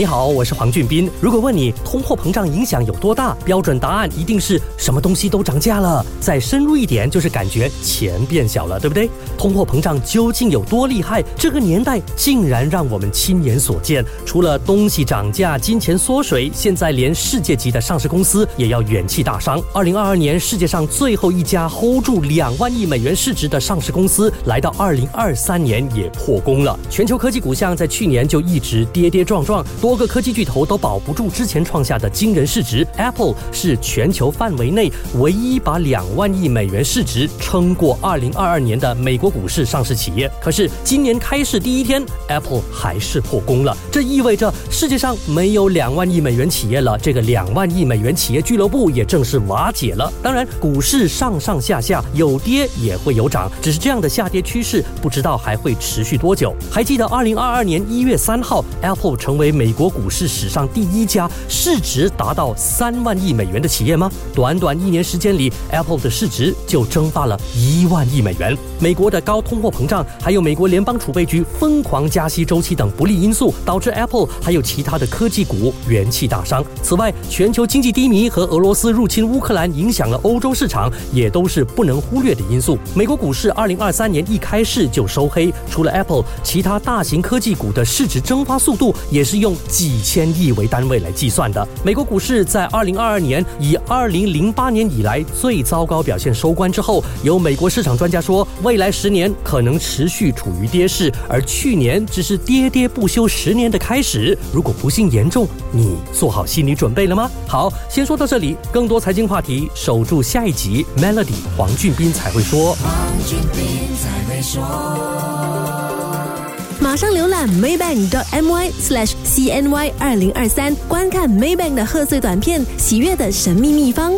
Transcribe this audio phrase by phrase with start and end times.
[0.00, 1.10] 你好，我是黄俊斌。
[1.20, 6.02] 如果问你通货膨胀影响有多大，标准答案一定是什么东西都涨价了。
[6.18, 9.10] 再深入一点，就是感觉钱变小了，对不对？
[9.36, 11.22] 通货膨胀究竟有多厉害？
[11.36, 14.02] 这个年代竟然让我们亲眼所见。
[14.24, 19.62] 除了东西涨价、金钱缩水，现在连世界级的上市公司也要元气大伤。
[19.74, 26.78] 二零二二年，世界上最后一家 hold 住两万亿美元市值的上市公司，来到二零二三年也破功了。
[26.88, 29.89] 全球科技股像在去年就一直跌跌撞撞，多。
[29.90, 32.86] 多个科技巨头都保不住之前创下的惊人市值。
[32.96, 40.30] Apple 是全球范围内唯一把两万亿美元市值撑过二零二二年的美国股市上市企业。
[40.40, 43.76] 可是今年开市第一天，Apple 还是破功了。
[43.90, 50.12] 这意味着世界上没有两万亿美元企业了，这个两万亿美元企业俱乐部也正式瓦解了。
[50.22, 56.54] 当然，股市上上下下有跌也会有涨，只是这样的下跌趋势不知道还会持续多久。
[56.70, 59.74] 还记得二零二二年一月三号，Apple 成为美。
[59.80, 64.12] 国股市史上第一家市值达到三万亿美元的企业吗？
[64.34, 68.54] 短短一年时间里，Apple 的市值就蒸发了一万亿美元。
[68.78, 76.62] 美国的高通货膨胀，还有美国联邦储备局疯狂加息周期等不利因素，导致 Apple 还有其他的科技股元气大伤。
[76.82, 82.78] 此外，全球经济低迷和俄罗斯入侵乌克兰影响了欧洲市场，也都是不能忽略的因素。
[82.94, 89.56] 美国股市二零二三年一开市就收黑，除了 Apple，其他大型科技股的市值蒸发速度也是用。
[89.68, 104.36] 几千亿为单位来计算的，美国股市在二零二二年以二零零八年以来最糟糕表现收官之后，有美国市场专家说，未来十年可能持续处于跌势，而去年只是跌跌不休十年的开始。
[104.52, 107.30] 如果不幸严重，你做好心理准备了吗？
[107.46, 110.84] 好，先说到这里，更多财经话题，守住下一集。
[110.96, 112.76] Melody 黄俊斌才会说。
[112.82, 112.90] 马
[117.00, 124.12] 上浏览 maybank.my/cny 二零二三，观看 Maybank 的贺岁短片《喜悦的神秘秘方》。